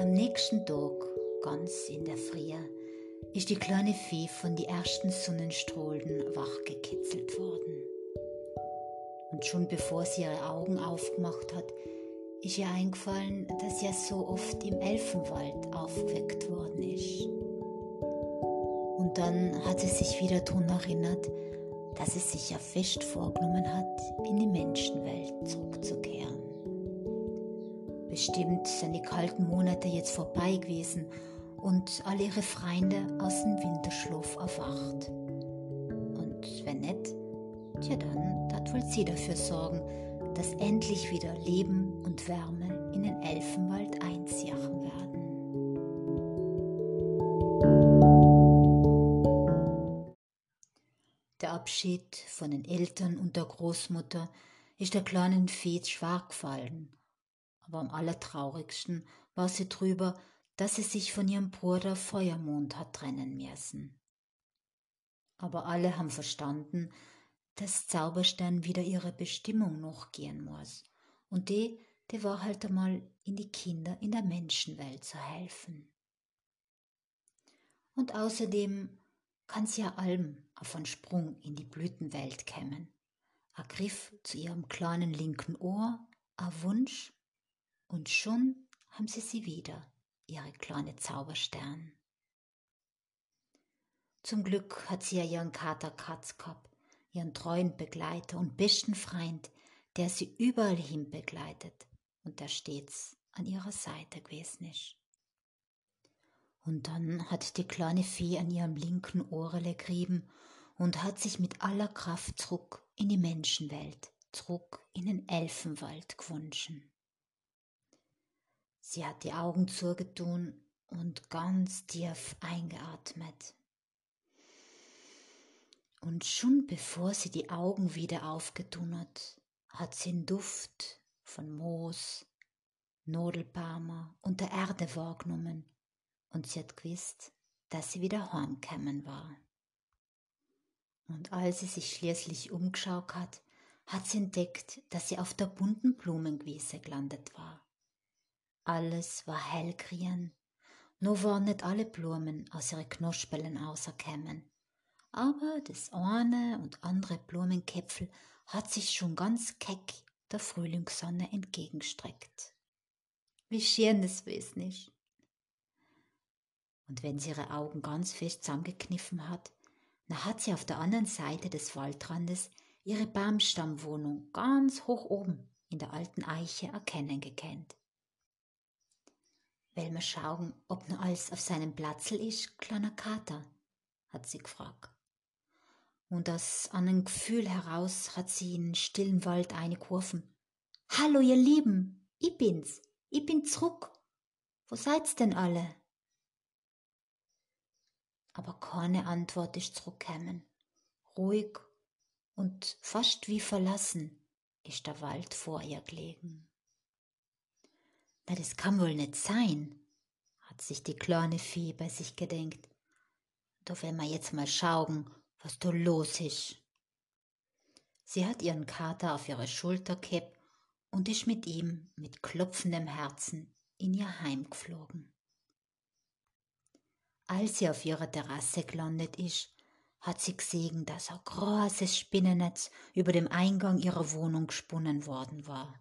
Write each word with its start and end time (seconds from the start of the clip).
Am 0.00 0.12
nächsten 0.12 0.64
Tag, 0.64 0.94
ganz 1.42 1.90
in 1.90 2.06
der 2.06 2.16
Früh, 2.16 2.54
ist 3.34 3.50
die 3.50 3.56
kleine 3.56 3.92
Fee 3.92 4.28
von 4.28 4.56
den 4.56 4.64
ersten 4.64 5.10
Sonnenstrahlen 5.10 6.34
wachgekitzelt 6.34 7.38
worden. 7.38 7.82
Und 9.30 9.44
schon 9.44 9.68
bevor 9.68 10.06
sie 10.06 10.22
ihre 10.22 10.48
Augen 10.48 10.78
aufgemacht 10.78 11.54
hat, 11.54 11.66
ist 12.40 12.56
ihr 12.56 12.66
eingefallen, 12.74 13.46
dass 13.60 13.80
sie 13.80 13.86
ja 13.86 13.92
so 13.92 14.26
oft 14.26 14.64
im 14.64 14.80
Elfenwald 14.80 15.66
aufgeweckt 15.74 16.50
worden 16.50 16.82
ist. 16.82 17.26
Und 18.96 19.18
dann 19.18 19.62
hat 19.66 19.80
sie 19.80 19.88
sich 19.88 20.18
wieder 20.22 20.40
daran 20.40 20.70
erinnert, 20.70 21.30
dass 21.98 22.14
sie 22.14 22.20
sich 22.20 22.48
ja 22.48 22.58
fest 22.58 23.04
vorgenommen 23.04 23.70
hat, 23.70 24.00
in 24.26 24.38
die 24.38 24.46
Menschenwelt 24.46 25.46
zurückzukehren. 25.46 26.49
Bestimmt 28.10 28.66
sind 28.66 28.92
die 28.92 29.02
kalten 29.02 29.46
Monate 29.46 29.86
jetzt 29.86 30.10
vorbei 30.10 30.56
gewesen 30.56 31.06
und 31.58 32.02
alle 32.04 32.24
ihre 32.24 32.42
Freunde 32.42 32.96
aus 33.20 33.42
dem 33.44 33.56
Winterschlaf 33.62 34.34
erwacht. 34.34 35.08
Und 35.08 36.64
wenn 36.64 36.80
nicht, 36.80 37.14
tja 37.80 37.96
dann, 37.96 38.48
dat 38.48 38.72
wohl 38.74 38.82
sie 38.82 39.04
dafür 39.04 39.36
sorgen, 39.36 39.80
dass 40.34 40.52
endlich 40.54 41.08
wieder 41.12 41.32
Leben 41.38 42.02
und 42.02 42.26
Wärme 42.26 42.90
in 42.94 43.04
den 43.04 43.22
Elfenwald 43.22 44.02
einziehen 44.02 44.82
werden. 44.82 44.90
Der 51.40 51.52
Abschied 51.52 52.16
von 52.26 52.50
den 52.50 52.64
Eltern 52.64 53.18
und 53.18 53.36
der 53.36 53.44
Großmutter 53.44 54.28
ist 54.78 54.94
der 54.94 55.02
kleinen 55.02 55.46
Fee 55.46 55.80
schwer 55.84 56.24
gefallen. 56.26 56.88
Aber 57.70 57.78
am 57.78 57.90
allertraurigsten 57.90 59.06
war 59.36 59.48
sie 59.48 59.68
drüber, 59.68 60.20
dass 60.56 60.74
sie 60.74 60.82
sich 60.82 61.12
von 61.12 61.28
ihrem 61.28 61.52
Bruder 61.52 61.94
Feuermond 61.94 62.76
hat 62.76 62.94
trennen 62.94 63.36
müssen. 63.36 63.96
Aber 65.38 65.66
alle 65.66 65.96
haben 65.96 66.10
verstanden, 66.10 66.90
dass 67.54 67.86
Zauberstern 67.86 68.64
wieder 68.64 68.82
ihrer 68.82 69.12
Bestimmung 69.12 69.78
nachgehen 69.80 70.44
muss. 70.44 70.84
Und 71.28 71.48
die, 71.48 71.78
die 72.10 72.24
war 72.24 72.42
halt 72.42 72.64
einmal 72.66 73.08
in 73.22 73.36
die 73.36 73.52
Kinder 73.52 73.96
in 74.00 74.10
der 74.10 74.24
Menschenwelt 74.24 75.04
zu 75.04 75.16
helfen. 75.16 75.88
Und 77.94 78.16
außerdem 78.16 78.98
kann 79.46 79.68
sie 79.68 79.82
ja 79.82 79.94
allem 79.94 80.42
auf 80.56 80.74
einen 80.74 80.86
Sprung 80.86 81.40
in 81.42 81.54
die 81.54 81.64
Blütenwelt 81.64 82.46
kämen. 82.46 82.92
A 83.52 83.62
Griff 83.62 84.12
zu 84.24 84.38
ihrem 84.38 84.66
kleinen 84.66 85.14
linken 85.14 85.54
Ohr, 85.54 86.04
a 86.36 86.50
Wunsch, 86.62 87.12
und 87.90 88.08
schon 88.08 88.68
haben 88.90 89.08
sie 89.08 89.20
sie 89.20 89.44
wieder, 89.44 89.84
ihre 90.26 90.52
kleine 90.52 90.94
Zauberstern. 90.96 91.92
Zum 94.22 94.44
Glück 94.44 94.88
hat 94.88 95.02
sie 95.02 95.16
ja 95.16 95.24
ihren 95.24 95.52
Kater 95.52 95.90
Katz 95.90 96.38
gehabt, 96.38 96.70
ihren 97.12 97.34
treuen 97.34 97.76
Begleiter 97.76 98.38
und 98.38 98.56
besten 98.56 98.94
Freund, 98.94 99.50
der 99.96 100.08
sie 100.08 100.36
überall 100.38 100.76
hin 100.76 101.10
begleitet 101.10 101.86
und 102.22 102.38
der 102.38 102.48
stets 102.48 103.16
an 103.32 103.46
ihrer 103.46 103.72
Seite 103.72 104.20
gewesen 104.20 104.66
ist. 104.66 104.94
Und 106.62 106.86
dann 106.86 107.28
hat 107.30 107.56
die 107.56 107.66
kleine 107.66 108.04
Fee 108.04 108.38
an 108.38 108.50
ihrem 108.50 108.76
linken 108.76 109.22
Ohrele 109.30 109.74
gerieben 109.74 110.28
und 110.76 111.02
hat 111.02 111.18
sich 111.18 111.40
mit 111.40 111.62
aller 111.62 111.88
Kraft 111.88 112.38
zurück 112.38 112.86
in 112.94 113.08
die 113.08 113.16
Menschenwelt, 113.16 114.12
zurück 114.30 114.86
in 114.92 115.06
den 115.06 115.28
Elfenwald 115.28 116.18
gewünscht. 116.18 116.70
Sie 118.80 119.04
hat 119.04 119.22
die 119.24 119.32
Augen 119.32 119.68
zugetun 119.68 120.60
und 120.88 121.30
ganz 121.30 121.86
tief 121.86 122.36
eingeatmet. 122.40 123.54
Und 126.00 126.24
schon 126.24 126.66
bevor 126.66 127.14
sie 127.14 127.30
die 127.30 127.50
Augen 127.50 127.94
wieder 127.94 128.24
aufgetun 128.24 128.98
hat, 128.98 129.40
hat 129.68 129.94
sie 129.94 130.12
den 130.12 130.26
Duft 130.26 131.00
von 131.22 131.52
Moos, 131.52 132.26
Nodelbaumer 133.04 134.14
und 134.22 134.40
der 134.40 134.50
Erde 134.50 134.94
wahrgenommen 134.96 135.64
und 136.30 136.46
sie 136.46 136.60
hat 136.60 136.76
gewusst, 136.76 137.32
dass 137.68 137.92
sie 137.92 138.00
wieder 138.00 138.32
heimgekommen 138.32 139.04
war. 139.04 139.36
Und 141.06 141.32
als 141.32 141.60
sie 141.60 141.66
sich 141.66 141.92
schließlich 141.92 142.50
umgeschaut 142.50 143.14
hat, 143.14 143.42
hat 143.86 144.06
sie 144.06 144.18
entdeckt, 144.18 144.80
dass 144.90 145.08
sie 145.08 145.18
auf 145.18 145.34
der 145.34 145.46
bunten 145.46 145.96
Blumenwiese 145.96 146.78
gelandet 146.78 147.36
war. 147.36 147.60
Alles 148.70 149.26
war 149.26 149.52
hellgrün, 149.52 150.30
nur 151.00 151.24
waren 151.24 151.42
nicht 151.42 151.64
alle 151.64 151.84
Blumen 151.84 152.48
aus 152.52 152.70
ihren 152.70 152.88
Knospelen 152.88 153.58
auserkämmen. 153.58 154.48
Aber 155.10 155.60
das 155.64 155.92
eine 155.92 156.56
und 156.62 156.78
andere 156.84 157.18
Blumenkäpfel 157.18 158.08
hat 158.46 158.70
sich 158.70 158.90
schon 158.90 159.16
ganz 159.16 159.58
keck 159.58 159.92
der 160.30 160.38
Frühlingssonne 160.38 161.32
entgegenstreckt. 161.32 162.54
Wie 163.48 163.60
schön 163.60 164.02
das 164.02 164.24
wesen 164.24 164.62
ist. 164.62 164.92
Und 166.86 167.02
wenn 167.02 167.18
sie 167.18 167.30
ihre 167.30 167.50
Augen 167.50 167.82
ganz 167.82 168.12
fest 168.12 168.44
zusammengekniffen 168.44 169.28
hat, 169.28 169.50
dann 170.06 170.24
hat 170.24 170.40
sie 170.40 170.54
auf 170.54 170.64
der 170.64 170.78
anderen 170.78 171.06
Seite 171.06 171.50
des 171.50 171.74
Waldrandes 171.74 172.52
ihre 172.84 173.08
Baumstammwohnung 173.08 174.30
ganz 174.32 174.86
hoch 174.86 175.06
oben 175.06 175.50
in 175.70 175.80
der 175.80 175.92
alten 175.92 176.22
Eiche 176.22 176.68
erkennen 176.68 177.20
gekannt. 177.20 177.74
Will 179.80 179.94
wir 179.94 180.02
schauen, 180.02 180.52
ob 180.68 180.86
noch 180.90 181.00
alles 181.00 181.32
auf 181.32 181.40
seinem 181.40 181.74
Platzl 181.74 182.16
ist, 182.16 182.58
kleiner 182.58 182.90
Kater? 182.90 183.42
hat 184.10 184.26
sie 184.26 184.36
gefragt. 184.36 184.90
Und 186.10 186.28
aus 186.28 186.68
einem 186.72 187.06
Gefühl 187.06 187.48
heraus 187.48 188.14
hat 188.14 188.28
sie 188.28 188.56
in 188.56 188.66
den 188.66 188.74
stillen 188.74 189.24
Wald 189.24 189.54
eingeworfen. 189.54 190.34
Hallo, 190.90 191.20
ihr 191.20 191.36
Lieben, 191.36 192.06
ich 192.18 192.36
bin's, 192.36 192.82
ich 193.08 193.24
bin 193.24 193.46
zurück. 193.46 193.90
Wo 194.68 194.76
seid's 194.76 195.14
denn 195.14 195.32
alle? 195.32 195.74
aber 198.34 198.54
keine 198.60 199.06
Antwort 199.06 199.56
ist 199.56 199.76
zurückgekommen. 199.76 200.46
Ruhig 201.16 201.58
und 202.34 202.76
fast 202.82 203.28
wie 203.28 203.40
verlassen 203.40 204.22
ist 204.62 204.86
der 204.86 205.00
Wald 205.00 205.32
vor 205.32 205.62
ihr 205.62 205.80
gelegen. 205.80 206.49
Na, 208.30 208.36
das 208.36 208.56
kann 208.56 208.78
wohl 208.78 208.94
nicht 208.94 209.16
sein, 209.16 209.74
hat 210.42 210.62
sich 210.62 210.84
die 210.84 210.94
kleine 210.94 211.40
Vieh 211.40 211.72
bei 211.72 211.88
sich 211.88 212.14
gedenkt. 212.14 212.68
Da 213.64 213.82
will 213.82 213.92
wir 213.94 214.04
jetzt 214.04 214.32
mal 214.32 214.46
schauen, 214.46 215.10
was 215.42 215.58
da 215.58 215.70
los 215.70 216.20
ist. 216.20 216.54
Sie 218.04 218.24
hat 218.24 218.40
ihren 218.40 218.66
Kater 218.66 219.16
auf 219.16 219.28
ihre 219.28 219.48
Schulter 219.48 219.96
gehabt 219.96 220.38
und 220.92 221.08
ist 221.08 221.26
mit 221.26 221.44
ihm 221.48 221.90
mit 221.96 222.22
klopfendem 222.22 222.86
Herzen 222.86 223.52
in 223.78 223.94
ihr 223.94 224.20
Heim 224.20 224.48
geflogen. 224.48 225.12
Als 227.26 227.58
sie 227.58 227.68
auf 227.68 227.84
ihrer 227.84 228.08
Terrasse 228.08 228.62
gelandet 228.62 229.16
ist, 229.16 229.52
hat 229.98 230.20
sie 230.20 230.36
gesehen, 230.36 230.86
dass 230.86 231.10
ein 231.10 231.18
großes 231.24 231.98
Spinnennetz 231.98 232.70
über 232.94 233.10
dem 233.10 233.26
Eingang 233.26 233.80
ihrer 233.80 234.12
Wohnung 234.12 234.46
gesponnen 234.46 235.04
worden 235.06 235.48
war. 235.48 235.74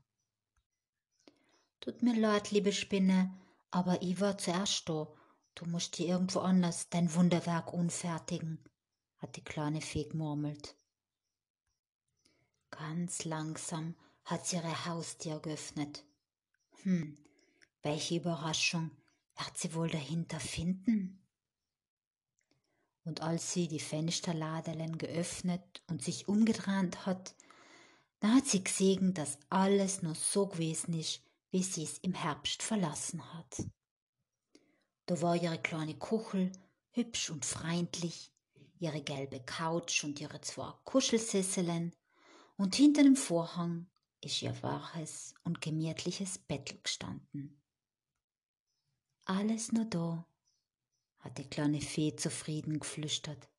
Tut 1.81 2.01
mir 2.01 2.16
leid, 2.16 2.51
liebe 2.51 2.72
Spinne, 2.73 3.34
aber 3.72 4.01
ich 4.01 4.19
war 4.19 4.38
zuerst 4.38 4.88
da. 4.90 5.07
Du 5.56 5.66
musst 5.66 5.97
dir 5.97 6.07
irgendwo 6.07 6.40
anders 6.40 6.90
dein 6.90 7.13
Wunderwerk 7.13 7.73
unfertigen, 7.73 8.63
hat 9.17 9.35
die 9.35 9.44
kleine 9.44 9.81
Fee 9.81 10.06
gemurmelt. 10.06 10.75
Ganz 12.69 13.25
langsam 13.25 13.95
hat 14.25 14.45
sie 14.45 14.57
ihre 14.57 14.86
Haustür 14.86 15.39
geöffnet. 15.39 16.03
Hm, 16.83 17.18
welche 17.81 18.18
Überraschung 18.18 18.92
wird 19.38 19.57
sie 19.57 19.74
wohl 19.74 19.89
dahinter 19.89 20.39
finden? 20.39 21.19
und 23.09 23.21
als 23.21 23.53
sie 23.53 23.68
die 23.68 23.80
Fensterladelen 23.80 25.00
geöffnet 25.00 25.81
und 25.88 26.03
sich 26.03 26.27
umgedreht 26.27 27.07
hat, 27.07 27.33
da 28.19 28.36
hat 28.36 28.45
sie 28.45 28.63
gesehen, 28.63 29.15
dass 29.15 29.39
alles 29.50 30.03
nur 30.03 30.13
so 30.13 30.45
gewesen 30.45 30.94
ist, 30.94 31.21
wie 31.51 31.63
sie 31.63 31.84
es 31.84 31.98
im 32.00 32.13
Herbst 32.13 32.63
verlassen 32.63 33.34
hat. 33.34 33.66
Da 35.06 35.22
war 35.22 35.36
ihre 35.36 35.60
kleine 35.60 35.98
Kuchel, 35.98 36.51
hübsch 36.92 37.30
und 37.30 37.46
freundlich, 37.46 38.31
ihre 38.80 39.01
gelbe 39.01 39.40
Couch 39.42 40.04
und 40.04 40.19
ihre 40.22 40.42
zwei 40.42 40.72
Kuschelsesseln, 40.84 41.96
und 42.57 42.75
hinter 42.75 43.04
dem 43.04 43.16
Vorhang 43.16 43.88
ist 44.22 44.42
ihr 44.42 44.62
waches 44.62 45.34
und 45.44 45.62
gemütliches 45.62 46.38
Bettel 46.38 46.78
gestanden. 46.84 47.62
Alles 49.25 49.72
nur 49.72 49.86
da, 49.86 50.28
hat 51.19 51.38
die 51.38 51.50
kleine 51.50 51.81
Fee 51.81 52.16
zufrieden 52.16 52.80
geflüstert. 52.80 53.50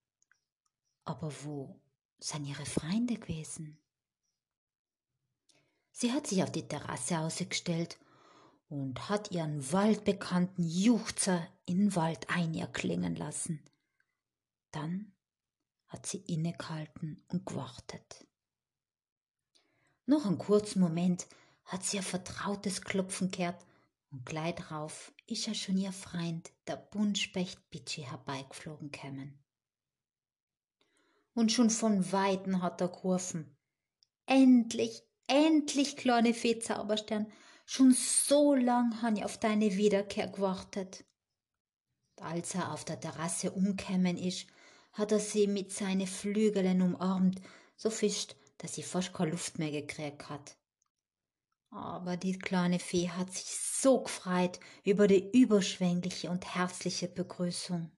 Aber 1.04 1.32
wo 1.44 1.80
sind 2.18 2.46
ihre 2.46 2.66
Freunde 2.66 3.14
gewesen? 3.14 3.78
Sie 5.92 6.12
hat 6.12 6.26
sich 6.26 6.42
auf 6.42 6.52
die 6.52 6.66
Terrasse 6.66 7.18
ausgestellt 7.18 7.98
und 8.68 9.08
hat 9.08 9.32
ihren 9.32 9.72
waldbekannten 9.72 10.64
Juchzer 10.64 11.46
in 11.66 11.94
Wald 11.96 12.30
einklingen 12.30 13.16
lassen. 13.16 13.62
Dann 14.70 15.12
hat 15.88 16.06
sie 16.06 16.18
innegehalten 16.18 17.22
und 17.28 17.44
gewartet. 17.44 18.26
Noch 20.06 20.24
einen 20.24 20.38
kurzen 20.38 20.80
Moment 20.80 21.26
hat 21.64 21.84
sie 21.84 21.98
ein 21.98 22.04
vertrautes 22.04 22.82
Klopfen 22.82 23.30
gehört 23.30 23.64
und 24.10 24.26
gleich 24.26 24.54
drauf 24.56 25.12
ist 25.26 25.46
ja 25.46 25.54
schon 25.54 25.78
ihr 25.78 25.92
Freund, 25.92 26.50
der 26.66 26.76
Buntspecht 26.76 27.70
Bitschi, 27.70 28.02
herbeigeflogen 28.02 28.90
kämen. 28.90 29.38
Und 31.34 31.52
schon 31.52 31.70
von 31.70 32.10
Weiten 32.12 32.60
hat 32.60 32.80
er 32.80 32.88
gerufen, 32.88 33.56
endlich, 34.26 35.04
endlich, 35.30 35.96
kleine 35.96 36.34
Fee 36.34 36.58
Zauberstern, 36.58 37.26
schon 37.64 37.92
so 37.92 38.54
lang 38.54 39.00
han 39.00 39.16
ich 39.16 39.24
auf 39.24 39.38
deine 39.38 39.76
Wiederkehr 39.76 40.26
gewartet. 40.26 41.04
Als 42.20 42.54
er 42.54 42.72
auf 42.72 42.84
der 42.84 43.00
Terrasse 43.00 43.52
umkämen 43.52 44.18
ist, 44.18 44.46
hat 44.92 45.12
er 45.12 45.20
sie 45.20 45.46
mit 45.46 45.72
seinen 45.72 46.06
Flügeln 46.06 46.82
umarmt, 46.82 47.40
so 47.76 47.90
fischt, 47.90 48.36
dass 48.58 48.74
sie 48.74 48.82
fast 48.82 49.14
keine 49.14 49.30
Luft 49.30 49.58
mehr 49.58 49.70
gekriegt 49.70 50.28
hat. 50.28 50.56
Aber 51.70 52.16
die 52.16 52.36
kleine 52.36 52.80
Fee 52.80 53.08
hat 53.08 53.32
sich 53.32 53.46
so 53.46 54.02
gefreut 54.02 54.58
über 54.84 55.06
die 55.06 55.30
überschwängliche 55.32 56.28
und 56.28 56.54
herzliche 56.56 57.06
Begrüßung. 57.06 57.90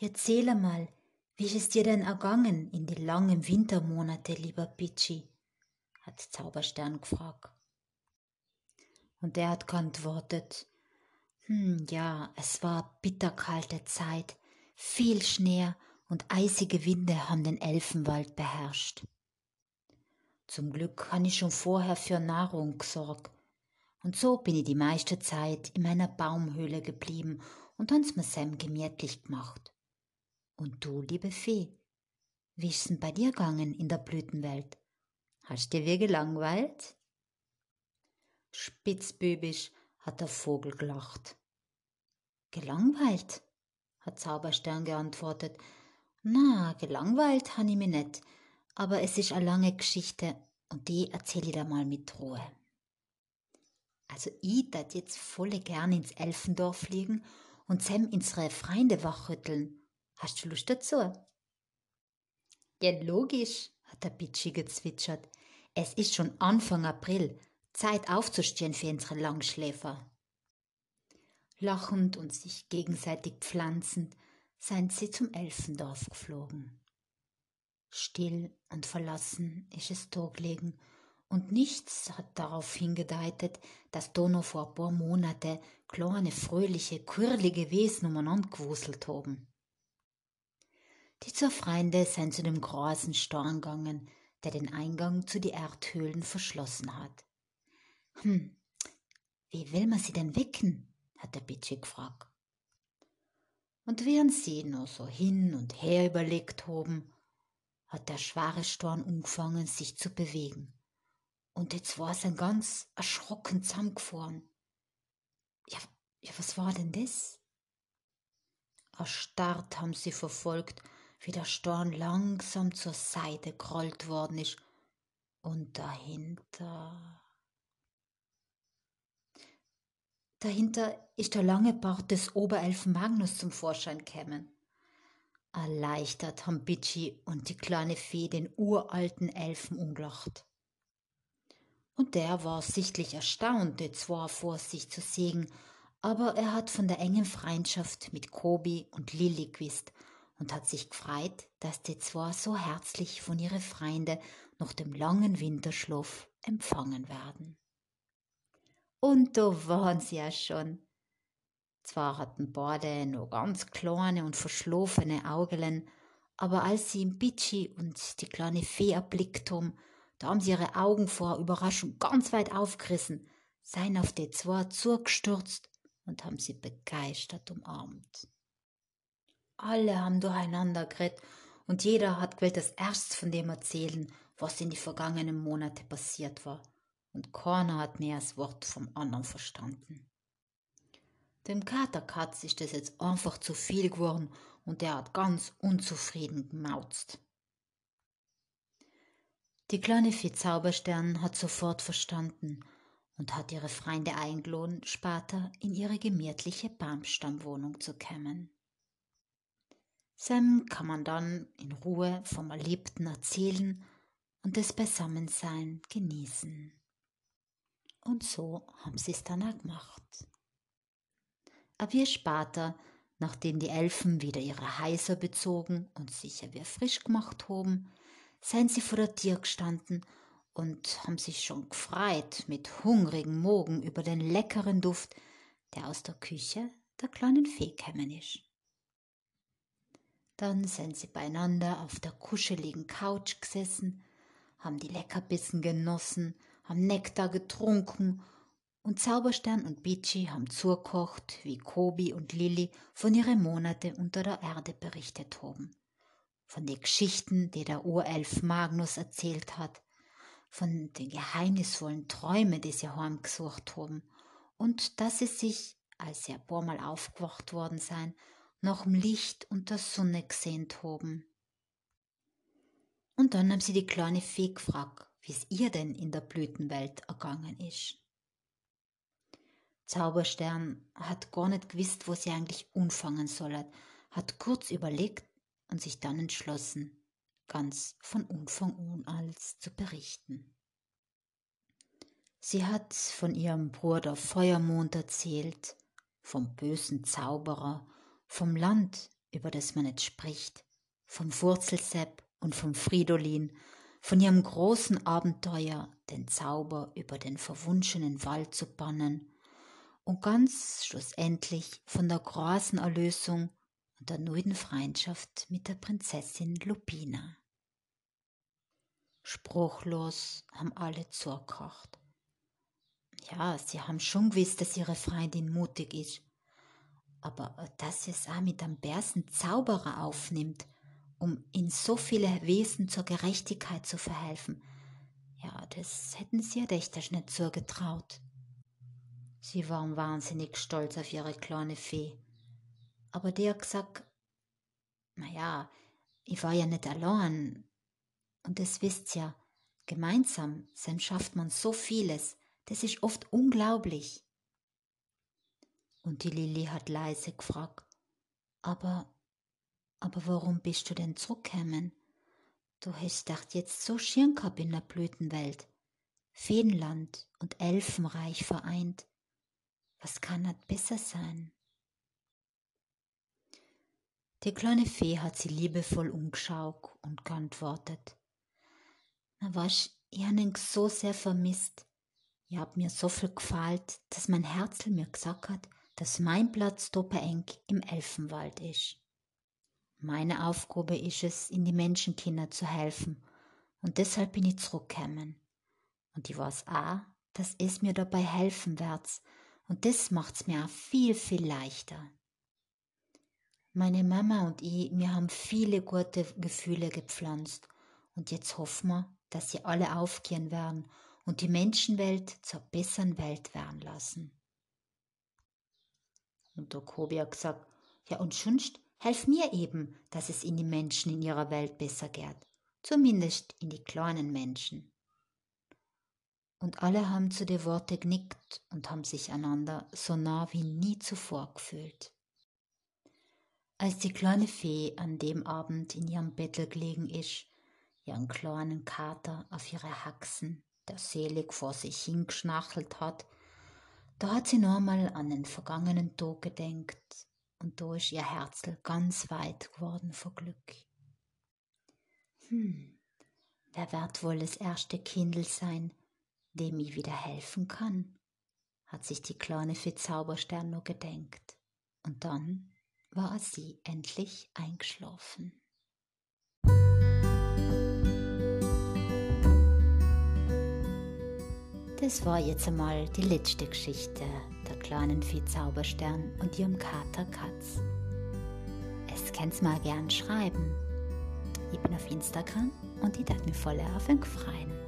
Erzähle 0.00 0.54
mal, 0.54 0.88
wie 1.36 1.46
ist 1.46 1.56
es 1.56 1.68
dir 1.68 1.82
denn 1.82 2.02
ergangen 2.02 2.70
in 2.70 2.86
die 2.86 3.02
langen 3.02 3.46
Wintermonate, 3.46 4.34
lieber 4.34 4.66
Pitschi? 4.66 5.31
Hat 6.12 6.20
Zauberstern 6.20 7.00
gefragt. 7.00 7.50
Und 9.20 9.38
er 9.38 9.50
hat 9.50 9.66
geantwortet, 9.66 10.66
hm, 11.46 11.86
ja, 11.90 12.32
es 12.36 12.62
war 12.62 12.98
bitterkalte 13.02 13.84
Zeit, 13.84 14.36
viel 14.74 15.22
Schnee 15.22 15.72
und 16.08 16.24
eisige 16.28 16.84
Winde 16.84 17.28
haben 17.28 17.44
den 17.44 17.60
Elfenwald 17.60 18.36
beherrscht. 18.36 19.06
Zum 20.46 20.72
Glück 20.72 21.10
habe 21.12 21.26
ich 21.26 21.38
schon 21.38 21.50
vorher 21.50 21.96
für 21.96 22.20
Nahrung 22.20 22.78
gesorgt. 22.78 23.30
Und 24.02 24.16
so 24.16 24.38
bin 24.38 24.56
ich 24.56 24.64
die 24.64 24.74
meiste 24.74 25.18
Zeit 25.18 25.70
in 25.74 25.82
meiner 25.82 26.08
Baumhöhle 26.08 26.82
geblieben 26.82 27.40
und 27.78 27.92
hans 27.92 28.16
mir 28.16 28.24
Sam 28.24 28.58
gemütlich 28.58 29.22
gemacht. 29.22 29.72
Und 30.56 30.84
du, 30.84 31.00
liebe 31.00 31.30
Fee, 31.30 31.72
wie 32.56 32.68
ist's 32.68 32.84
denn 32.84 32.98
bei 32.98 33.12
dir 33.12 33.30
gegangen 33.30 33.72
in 33.72 33.88
der 33.88 33.98
Blütenwelt? 33.98 34.76
Hast 35.52 35.74
dir 35.74 35.84
wie 35.84 35.98
gelangweilt? 35.98 36.94
Spitzbübisch 38.52 39.70
hat 39.98 40.22
der 40.22 40.26
Vogel 40.26 40.72
gelacht. 40.72 41.36
Gelangweilt? 42.52 43.42
hat 44.00 44.18
Zauberstern 44.18 44.86
geantwortet. 44.86 45.58
Na, 46.22 46.72
gelangweilt 46.80 47.58
han 47.58 47.68
ich 47.68 47.76
mich 47.76 47.88
net, 47.88 48.22
aber 48.76 49.02
es 49.02 49.18
ist 49.18 49.32
eine 49.32 49.44
lange 49.44 49.76
Geschichte 49.76 50.42
und 50.70 50.88
die 50.88 51.10
erzähle 51.10 51.48
ich 51.48 51.52
dir 51.52 51.64
mal 51.64 51.84
mit 51.84 52.18
Ruhe. 52.18 52.40
Also 54.08 54.30
ich 54.40 54.70
dat 54.70 54.94
jetzt 54.94 55.18
volle 55.18 55.60
gern 55.60 55.92
ins 55.92 56.12
Elfendorf 56.12 56.78
fliegen 56.78 57.22
und 57.68 57.82
Sam 57.82 58.08
unsere 58.10 58.48
Freunde 58.48 59.04
wachrütteln. 59.04 59.86
Hast 60.16 60.42
du 60.42 60.48
Lust 60.48 60.70
dazu? 60.70 61.12
Ja, 62.80 62.98
logisch, 63.02 63.70
hat 63.84 64.02
der 64.02 64.10
Bitschi 64.10 64.50
gezwitschert. 64.50 65.28
Es 65.74 65.94
ist 65.94 66.14
schon 66.14 66.38
Anfang 66.38 66.84
April, 66.84 67.38
Zeit 67.72 68.10
aufzustehen 68.10 68.74
für 68.74 68.88
unsere 68.88 69.14
Langschläfer. 69.14 70.06
Lachend 71.58 72.18
und 72.18 72.34
sich 72.34 72.68
gegenseitig 72.68 73.34
pflanzend 73.40 74.14
sind 74.58 74.92
sie 74.92 75.10
zum 75.10 75.32
Elfendorf 75.32 76.10
geflogen. 76.10 76.78
Still 77.88 78.54
und 78.70 78.84
verlassen 78.84 79.66
ist 79.74 79.90
es 79.90 80.10
da 80.10 80.26
gelegen, 80.26 80.78
und 81.28 81.50
nichts 81.50 82.10
hat 82.18 82.38
darauf 82.38 82.74
hingedeutet, 82.74 83.58
dass 83.90 84.12
da 84.12 84.28
noch 84.28 84.44
vor 84.44 84.68
ein 84.68 84.74
paar 84.74 84.90
Monate 84.90 85.58
kleine, 85.88 86.30
fröhliche, 86.30 87.02
quirlige 87.02 87.70
Wesen 87.70 88.08
umeinander 88.08 88.50
gewuselt 88.50 89.08
haben. 89.08 89.46
Die 91.22 91.32
zwei 91.32 91.48
Freunde 91.48 92.04
sind 92.04 92.34
zu 92.34 92.42
dem 92.42 92.60
großen 92.60 93.14
Storn 93.14 93.62
gegangen, 93.62 94.10
der 94.44 94.50
den 94.50 94.72
Eingang 94.72 95.26
zu 95.26 95.40
die 95.40 95.50
Erdhöhlen 95.50 96.22
verschlossen 96.22 96.96
hat. 96.98 97.24
Hm, 98.22 98.56
wie 99.50 99.72
will 99.72 99.86
man 99.86 99.98
sie 99.98 100.12
denn 100.12 100.34
wecken? 100.36 100.88
hat 101.18 101.34
der 101.34 101.40
Bitschi 101.40 101.76
gefragt. 101.76 102.28
Und 103.84 104.04
während 104.04 104.32
sie 104.32 104.64
noch 104.64 104.88
so 104.88 105.06
hin 105.06 105.54
und 105.54 105.82
her 105.82 106.06
überlegt 106.06 106.66
haben, 106.66 107.12
hat 107.86 108.08
der 108.08 108.18
schwere 108.18 108.64
Storn 108.64 109.04
angefangen, 109.04 109.66
sich 109.66 109.96
zu 109.98 110.10
bewegen. 110.10 110.72
Und 111.52 111.74
jetzt 111.74 111.98
war 111.98 112.12
es 112.12 112.24
ein 112.24 112.36
ganz 112.36 112.88
erschrocken 112.96 113.62
zusammengefahren. 113.62 114.42
Ja, 115.68 115.78
ja, 116.22 116.32
was 116.38 116.56
war 116.56 116.72
denn 116.72 116.92
das? 116.92 117.38
Erstarrt 118.98 119.80
haben 119.80 119.94
sie 119.94 120.12
verfolgt, 120.12 120.82
wie 121.22 121.30
der 121.30 121.44
Storn 121.44 121.92
langsam 121.92 122.74
zur 122.74 122.94
Seite 122.94 123.52
gerollt 123.52 124.08
worden 124.08 124.38
ist. 124.38 124.56
Und 125.40 125.78
dahinter. 125.78 127.20
Dahinter 130.40 130.96
ist 131.16 131.34
der 131.34 131.44
lange 131.44 131.72
Bart 131.72 132.10
des 132.10 132.34
Oberelfen 132.34 132.92
Magnus 132.92 133.38
zum 133.38 133.52
Vorschein 133.52 134.04
kämen. 134.04 134.48
Erleichtert 135.52 136.46
haben 136.46 136.64
Bitschi 136.64 137.20
und 137.24 137.48
die 137.48 137.56
kleine 137.56 137.96
Fee 137.96 138.28
den 138.28 138.52
uralten 138.56 139.28
Elfen 139.28 139.78
umgelacht. 139.78 140.44
Und 141.94 142.14
der 142.14 142.42
war 142.42 142.62
sichtlich 142.62 143.14
erstaunt, 143.14 143.78
die 143.78 143.92
zwar 143.92 144.28
vor 144.28 144.58
sich 144.58 144.90
zu 144.90 145.00
sehen, 145.00 145.46
aber 146.00 146.36
er 146.36 146.52
hat 146.52 146.70
von 146.70 146.88
der 146.88 146.98
engen 146.98 147.24
Freundschaft 147.24 148.12
mit 148.12 148.32
Kobi 148.32 148.88
und 148.90 149.12
Lilly 149.12 149.46
gewusst 149.46 149.92
und 150.42 150.52
hat 150.52 150.66
sich 150.66 150.90
gefreut, 150.90 151.48
dass 151.60 151.82
die 151.82 152.00
zwei 152.00 152.32
so 152.32 152.56
herzlich 152.56 153.22
von 153.22 153.38
ihre 153.38 153.60
Freunde 153.60 154.18
nach 154.58 154.72
dem 154.72 154.92
langen 154.92 155.38
Winterschlaf 155.38 156.28
empfangen 156.42 157.08
werden. 157.08 157.56
Und 158.98 159.36
da 159.36 159.68
waren 159.68 160.00
sie 160.00 160.16
ja 160.16 160.32
schon. 160.32 160.80
Zwar 161.84 162.18
hatten 162.18 162.52
beide 162.52 163.06
nur 163.06 163.30
ganz 163.30 163.68
kleine 163.68 164.24
und 164.24 164.34
verschlafene 164.34 165.30
Augelen, 165.30 165.88
aber 166.36 166.64
als 166.64 166.90
sie 166.90 167.02
im 167.02 167.18
Bitschi 167.18 167.72
und 167.78 168.20
die 168.20 168.26
kleine 168.26 168.64
Fee 168.64 168.90
erblickt 168.90 169.52
haben, 169.52 169.76
da 170.18 170.26
haben 170.26 170.40
sie 170.40 170.50
ihre 170.50 170.74
Augen 170.74 171.06
vor 171.06 171.38
Überraschung 171.38 172.00
ganz 172.00 172.32
weit 172.32 172.52
aufgerissen, 172.52 173.28
seien 173.62 173.96
auf 173.96 174.12
die 174.12 174.32
zwei 174.32 174.64
zugestürzt 174.64 175.70
und 176.04 176.24
haben 176.24 176.40
sie 176.40 176.54
begeistert 176.54 177.48
umarmt. 177.52 178.26
Alle 179.62 180.00
haben 180.00 180.20
durcheinander 180.20 180.86
geredet 180.86 181.22
und 181.68 181.84
jeder 181.84 182.20
hat 182.20 182.36
gewählt 182.36 182.56
das 182.56 182.70
erst 182.70 183.14
von 183.14 183.30
dem 183.30 183.48
erzählen, 183.48 184.12
was 184.36 184.60
in 184.60 184.70
die 184.70 184.76
vergangenen 184.76 185.40
Monate 185.40 185.84
passiert 185.84 186.44
war. 186.44 186.60
Und 187.12 187.32
keiner 187.32 187.78
hat 187.78 188.00
mehr 188.00 188.16
das 188.16 188.36
Wort 188.36 188.64
vom 188.64 188.88
anderen 188.94 189.22
verstanden. 189.22 190.04
Dem 191.46 191.64
Katerkatz 191.64 192.42
ist 192.42 192.60
es 192.60 192.72
jetzt 192.72 193.00
einfach 193.00 193.38
zu 193.38 193.54
viel 193.54 193.88
geworden 193.88 194.30
und 194.64 194.82
er 194.82 194.96
hat 194.96 195.14
ganz 195.14 195.52
unzufrieden 195.60 196.48
gemauzt. 196.48 197.20
Die 199.70 199.80
kleine 199.80 200.10
Fee 200.10 200.32
Zauberstern 200.32 201.22
hat 201.22 201.36
sofort 201.36 201.82
verstanden 201.82 202.64
und 203.16 203.36
hat 203.36 203.52
ihre 203.52 203.68
Freunde 203.68 204.16
eingeladen, 204.16 204.80
später 204.84 205.52
in 205.60 205.76
ihre 205.76 206.00
gemütliche 206.00 206.68
Baumstammwohnung 206.68 207.80
zu 207.80 207.94
kommen. 207.96 208.50
Sam 210.16 210.66
kann 210.68 210.86
man 210.86 211.04
dann 211.04 211.48
in 211.58 211.72
Ruhe 211.72 212.22
vom 212.24 212.50
Erlebten 212.50 213.06
erzählen 213.06 213.84
und 214.42 214.56
das 214.56 214.72
Beisammensein 214.72 215.80
genießen. 215.88 216.72
Und 218.04 218.22
so 218.22 218.66
haben 218.84 218.98
sie 218.98 219.12
es 219.12 219.24
dann 219.24 219.42
auch 219.42 219.58
gemacht. 219.58 220.02
Aber 221.78 221.92
wir 221.92 222.06
später, 222.06 222.76
nachdem 223.18 223.58
die 223.58 223.68
Elfen 223.68 224.22
wieder 224.22 224.40
ihre 224.40 224.78
Heiser 224.78 225.16
bezogen 225.16 225.88
und 225.94 226.10
sicher 226.10 226.52
wieder 226.52 226.64
frisch 226.64 227.02
gemacht 227.02 227.48
haben, 227.48 227.88
seien 228.40 228.68
sie 228.68 228.80
vor 228.80 228.96
der 228.96 229.14
Tür 229.14 229.36
gestanden 229.36 230.04
und 230.52 231.02
haben 231.04 231.18
sich 231.18 231.44
schon 231.44 231.68
gefreut 231.68 232.44
mit 232.48 232.84
hungrigen 232.84 233.38
Mogen 233.38 233.82
über 233.82 234.02
den 234.02 234.20
leckeren 234.20 234.80
Duft, 234.80 235.14
der 235.74 235.88
aus 235.88 236.02
der 236.02 236.14
Küche 236.14 236.70
der 237.00 237.08
kleinen 237.08 237.46
Fee 237.46 237.70
kämen 237.70 238.10
ist. 238.10 238.40
Dann 240.42 240.64
sind 240.64 240.96
sie 240.96 241.06
beieinander 241.06 241.78
auf 241.82 242.00
der 242.00 242.10
kuscheligen 242.10 242.88
Couch 242.88 243.40
gesessen, 243.40 244.02
haben 244.58 244.80
die 244.80 244.88
Leckerbissen 244.88 245.62
genossen, 245.62 246.34
haben 246.64 246.84
Nektar 246.84 247.28
getrunken 247.28 248.24
Und 248.82 248.98
Zauberstern 248.98 249.64
und 249.64 249.84
Bici 249.84 250.24
haben 250.24 250.50
zugekocht, 250.50 251.38
wie 251.44 251.58
Kobi 251.58 252.12
und 252.12 252.32
Lilli 252.32 252.72
von 252.92 253.14
ihren 253.14 253.40
Monate 253.40 253.94
unter 253.96 254.24
der 254.24 254.42
Erde 254.42 254.72
berichtet 254.72 255.40
haben. 255.44 255.76
Von 256.48 256.66
den 256.66 256.80
Geschichten, 256.80 257.52
die 257.52 257.62
der 257.62 257.84
Urelf 257.84 258.42
Magnus 258.42 258.96
erzählt 258.96 259.58
hat, 259.58 259.80
von 260.50 260.92
den 260.94 261.10
geheimnisvollen 261.10 262.08
Träumen, 262.08 262.60
die 262.60 262.72
sie 262.72 262.88
heimgesucht 262.88 263.76
haben, 263.76 264.02
und 264.56 265.00
dass 265.00 265.20
sie 265.20 265.28
sich, 265.28 265.76
als 265.98 266.24
sie 266.24 266.32
ein 266.32 266.44
paar 266.44 266.62
Mal 266.62 266.80
aufgewacht 266.80 267.52
worden 267.52 267.78
seien, 267.78 268.16
nach 268.62 268.84
dem 268.84 268.94
Licht 268.94 269.46
und 269.50 269.70
der 269.70 269.78
Sonne 269.78 270.22
gesehnt 270.22 270.82
haben. 270.82 271.24
Und 273.16 273.34
dann 273.34 273.52
haben 273.52 273.60
sie 273.60 273.72
die 273.72 273.86
kleine 273.86 274.20
Fee 274.20 274.54
gefragt, 274.54 275.06
wie 275.20 275.32
es 275.32 275.46
ihr 275.50 275.70
denn 275.70 275.94
in 275.94 276.10
der 276.12 276.20
Blütenwelt 276.20 277.00
ergangen 277.08 277.58
ist. 277.60 277.98
Zauberstern 279.86 280.88
hat 280.94 281.30
gar 281.32 281.48
nicht 281.48 281.68
gewusst, 281.68 282.08
wo 282.08 282.14
sie 282.14 282.30
eigentlich 282.30 282.66
anfangen 282.74 283.26
soll, 283.26 283.64
hat 284.10 284.38
kurz 284.38 284.70
überlegt 284.70 285.24
und 285.70 285.82
sich 285.82 286.00
dann 286.00 286.18
entschlossen, 286.18 286.96
ganz 287.48 287.96
von 288.00 288.28
Anfang 288.30 288.78
an 288.78 289.04
als 289.06 289.58
zu 289.58 289.70
berichten. 289.70 290.54
Sie 292.38 292.64
hat 292.64 292.94
von 292.94 293.34
ihrem 293.34 293.70
Bruder 293.70 294.16
Feuermond 294.16 294.94
erzählt, 294.94 295.76
vom 296.22 296.54
bösen 296.56 297.04
Zauberer, 297.04 297.86
vom 298.32 298.56
Land, 298.56 299.10
über 299.30 299.50
das 299.50 299.74
man 299.74 299.84
nicht 299.84 300.00
spricht, 300.00 300.64
vom 301.04 301.30
Wurzelsepp 301.42 302.24
und 302.40 302.54
vom 302.54 302.74
Fridolin, 302.74 303.52
von 304.00 304.22
ihrem 304.22 304.42
großen 304.42 305.06
Abenteuer, 305.06 305.92
den 306.08 306.26
Zauber 306.28 306.92
über 306.94 307.18
den 307.18 307.36
verwunschenen 307.36 308.24
Wald 308.24 308.54
zu 308.54 308.64
bannen, 308.64 309.30
und 310.04 310.22
ganz 310.22 310.86
schlussendlich 310.86 311.82
von 311.84 312.08
der 312.08 312.20
großen 312.20 312.78
Erlösung 312.78 313.50
und 314.00 314.08
der 314.08 314.18
neuen 314.18 314.54
Freundschaft 314.54 315.44
mit 315.50 315.68
der 315.68 315.74
Prinzessin 315.74 316.56
Lupina. 316.64 317.36
Spruchlos 319.22 320.46
haben 320.52 320.74
alle 320.74 321.06
zugehört. 321.10 322.00
Ja, 323.30 323.58
sie 323.58 323.82
haben 323.82 324.00
schon 324.00 324.30
gewusst, 324.30 324.62
dass 324.62 324.78
ihre 324.78 324.94
Freundin 324.94 325.52
mutig 325.52 325.92
ist. 325.92 326.31
Aber 327.22 327.54
dass 327.78 328.04
sie 328.04 328.10
es 328.10 328.28
auch 328.28 328.40
mit 328.40 328.62
einem 328.62 328.76
bärsen 328.76 329.26
Zauberer 329.28 330.04
aufnimmt, 330.04 330.66
um 331.18 331.42
in 331.52 331.70
so 331.70 331.96
viele 331.96 332.42
Wesen 332.42 332.88
zur 332.88 333.04
Gerechtigkeit 333.04 333.86
zu 333.86 333.96
verhelfen, 333.96 334.60
ja, 335.36 335.66
das 335.76 336.18
hätten 336.18 336.42
sie 336.42 336.60
ihr 336.60 336.70
echt 336.70 336.96
nicht 336.96 337.30
zugetraut. 337.30 338.20
Sie 339.40 339.68
waren 339.68 339.96
wahnsinnig 339.96 340.56
stolz 340.56 340.98
auf 340.98 341.12
ihre 341.12 341.34
kleine 341.34 341.74
Fee. 341.74 342.16
Aber 343.10 343.32
die 343.32 343.48
hat 343.48 343.60
gesagt, 343.60 344.04
naja, 345.16 345.70
ich 346.24 346.42
war 346.42 346.52
ja 346.52 346.66
nicht 346.66 346.86
allein. 346.86 347.64
Und 348.44 348.58
das 348.58 348.82
wisst 348.82 349.14
ja, 349.14 349.34
gemeinsam 349.86 350.68
sein 350.74 351.00
schafft 351.00 351.36
man 351.36 351.50
so 351.50 351.72
vieles. 351.72 352.36
Das 352.66 352.82
ist 352.82 353.02
oft 353.02 353.32
unglaublich. 353.32 354.24
Und 356.02 356.24
die 356.24 356.30
Lilly 356.30 356.64
hat 356.66 356.88
leise 356.88 357.32
gefragt, 357.32 357.84
aber, 358.60 359.12
aber 360.00 360.26
warum 360.26 360.60
bist 360.60 360.90
du 360.90 360.94
denn 360.94 361.16
zurückgekommen? 361.16 361.92
Du 362.80 362.94
hast 362.94 363.30
doch 363.30 363.42
jetzt 363.50 363.84
so 363.84 363.98
schön 363.98 364.34
gehabt 364.34 364.58
in 364.58 364.72
der 364.72 364.80
Blütenwelt. 364.80 365.68
Feenland 366.32 367.28
und 367.38 367.60
Elfenreich 367.60 368.44
vereint. 368.44 369.06
Was 370.00 370.20
kann 370.20 370.44
das 370.44 370.56
besser 370.66 370.98
sein? 370.98 371.52
Die 374.42 374.52
kleine 374.52 374.86
Fee 374.86 375.20
hat 375.20 375.36
sie 375.36 375.50
liebevoll 375.50 376.10
umgeschaut 376.10 376.90
und 377.02 377.24
geantwortet. 377.24 378.16
Na 379.38 379.54
was, 379.54 379.96
ich 380.10 380.24
hab 380.24 380.32
ihn 380.32 380.52
so 380.56 380.88
sehr 380.88 381.14
vermisst. 381.14 381.86
Ihr 382.48 382.58
habt 382.58 382.76
mir 382.76 382.90
so 382.90 383.08
viel 383.08 383.32
gefallt, 383.32 384.00
dass 384.10 384.26
mein 384.26 384.42
Herzl 384.42 384.90
mir 384.90 385.06
gesagt 385.06 385.48
hat, 385.48 385.68
dass 385.96 386.18
mein 386.18 386.52
Platz 386.52 386.90
eng 386.94 387.44
im 387.66 387.80
Elfenwald 387.82 388.60
ist. 388.60 388.96
Meine 389.98 390.46
Aufgabe 390.46 390.96
ist 390.96 391.22
es, 391.22 391.50
in 391.50 391.64
die 391.64 391.72
Menschenkinder 391.72 392.50
zu 392.50 392.66
helfen, 392.66 393.22
und 393.82 393.98
deshalb 393.98 394.32
bin 394.32 394.44
ich 394.44 394.58
zurückgekommen. 394.58 395.36
Und 396.14 396.30
ich 396.30 396.36
weiß 396.36 396.66
auch, 396.68 397.00
dass 397.32 397.54
es 397.58 397.82
mir 397.82 397.94
dabei 397.94 398.22
helfen 398.22 398.78
wird, 398.78 399.08
und 399.68 399.84
das 399.84 400.10
macht's 400.10 400.46
mir 400.46 400.64
auch 400.64 400.68
viel, 400.68 401.14
viel 401.14 401.46
leichter. 401.46 402.10
Meine 403.74 404.04
Mama 404.04 404.46
und 404.46 404.60
ich, 404.60 404.90
wir 404.92 405.14
haben 405.14 405.30
viele 405.30 405.80
gute 405.80 406.24
Gefühle 406.36 406.90
gepflanzt 406.90 407.68
und 408.14 408.30
jetzt 408.30 408.58
hoffen 408.58 408.88
wir, 408.88 409.16
dass 409.30 409.50
sie 409.50 409.64
alle 409.64 409.96
aufgehen 409.96 410.50
werden 410.50 410.84
und 411.24 411.40
die 411.40 411.48
Menschenwelt 411.48 412.28
zur 412.42 412.60
besseren 412.60 413.16
Welt 413.16 413.54
werden 413.54 413.80
lassen. 413.80 414.30
Und 416.54 416.72
der 416.72 416.80
Kobi 416.80 417.16
hat 417.18 417.32
gesagt, 417.32 417.66
ja 418.08 418.18
und 418.18 418.34
sonst 418.34 418.80
helf 418.98 419.26
mir 419.26 419.52
eben, 419.52 419.96
dass 420.10 420.28
es 420.28 420.44
in 420.44 420.56
die 420.56 420.64
Menschen 420.64 421.12
in 421.12 421.22
ihrer 421.22 421.50
Welt 421.50 421.78
besser 421.78 422.08
geht. 422.08 422.36
Zumindest 422.82 423.54
in 423.58 423.70
die 423.70 423.82
kleinen 423.82 424.32
Menschen. 424.32 424.92
Und 426.58 426.82
alle 426.82 427.10
haben 427.10 427.32
zu 427.32 427.44
den 427.44 427.64
Worten 427.64 427.98
genickt 427.98 428.62
und 428.70 428.90
haben 428.90 429.02
sich 429.02 429.32
einander 429.32 429.88
so 429.92 430.14
nah 430.14 430.46
wie 430.52 430.62
nie 430.62 430.98
zuvor 430.98 431.52
gefühlt. 431.54 432.12
Als 433.78 433.98
die 433.98 434.12
kleine 434.12 434.46
Fee 434.46 434.94
an 434.96 435.18
dem 435.18 435.44
Abend 435.44 435.96
in 435.96 436.06
ihrem 436.06 436.36
Bettel 436.36 436.68
gelegen 436.68 437.10
ist, 437.10 437.46
ihren 438.04 438.28
kleinen 438.28 438.84
Kater 438.84 439.44
auf 439.50 439.72
ihre 439.72 440.04
Haxen, 440.04 440.62
der 440.86 440.98
selig 440.98 441.52
vor 441.52 441.72
sich 441.72 441.96
hingeschnachelt 442.02 443.00
hat, 443.00 443.26
da 444.22 444.36
hat 444.36 444.46
sie 444.46 444.58
nochmal 444.58 445.08
an 445.14 445.30
den 445.30 445.44
vergangenen 445.44 446.16
Tag 446.16 446.42
gedenkt 446.42 447.26
und 447.58 447.80
da 447.80 447.96
ist 447.96 448.12
ihr 448.12 448.24
Herzl 448.24 448.78
ganz 448.84 449.28
weit 449.32 449.72
geworden 449.72 450.12
vor 450.12 450.32
Glück. 450.36 450.76
Hm, 452.46 453.00
wer 453.72 453.90
wird 453.90 454.22
wohl 454.22 454.38
das 454.38 454.54
erste 454.54 455.00
Kindel 455.00 455.42
sein, 455.42 455.90
dem 456.52 456.78
ich 456.78 456.94
wieder 456.94 457.16
helfen 457.16 457.66
kann? 457.66 458.16
hat 458.86 459.04
sich 459.04 459.22
die 459.22 459.38
kleine 459.38 459.74
Fee 459.74 459.94
Zauberstern 459.94 460.70
nur 460.70 460.84
gedenkt. 460.84 461.56
Und 462.02 462.24
dann 462.24 462.70
war 463.10 463.38
sie 463.38 463.80
endlich 463.84 464.50
eingeschlafen. 464.54 465.61
Das 472.02 472.26
war 472.26 472.40
jetzt 472.40 472.66
einmal 472.66 473.08
die 473.10 473.22
letzte 473.22 473.64
Geschichte 473.64 474.24
der 474.68 474.76
kleinen 474.80 475.22
Vieh 475.22 475.44
Zauberstern 475.44 476.32
und 476.40 476.58
ihrem 476.58 476.76
Kater 476.76 477.24
Katz. 477.26 477.80
Es 479.14 479.32
kannst 479.32 479.62
mal 479.62 479.78
gern 479.84 480.10
schreiben. 480.10 480.74
Ich 481.72 481.78
bin 481.78 481.94
auf 481.94 482.10
Instagram 482.10 482.72
und 483.02 483.16
ich 483.20 483.24
darf 483.24 483.46
mich 483.46 483.56
voll 483.56 483.80
auf 483.94 484.08
ihn 484.08 484.20
freuen. 484.20 484.81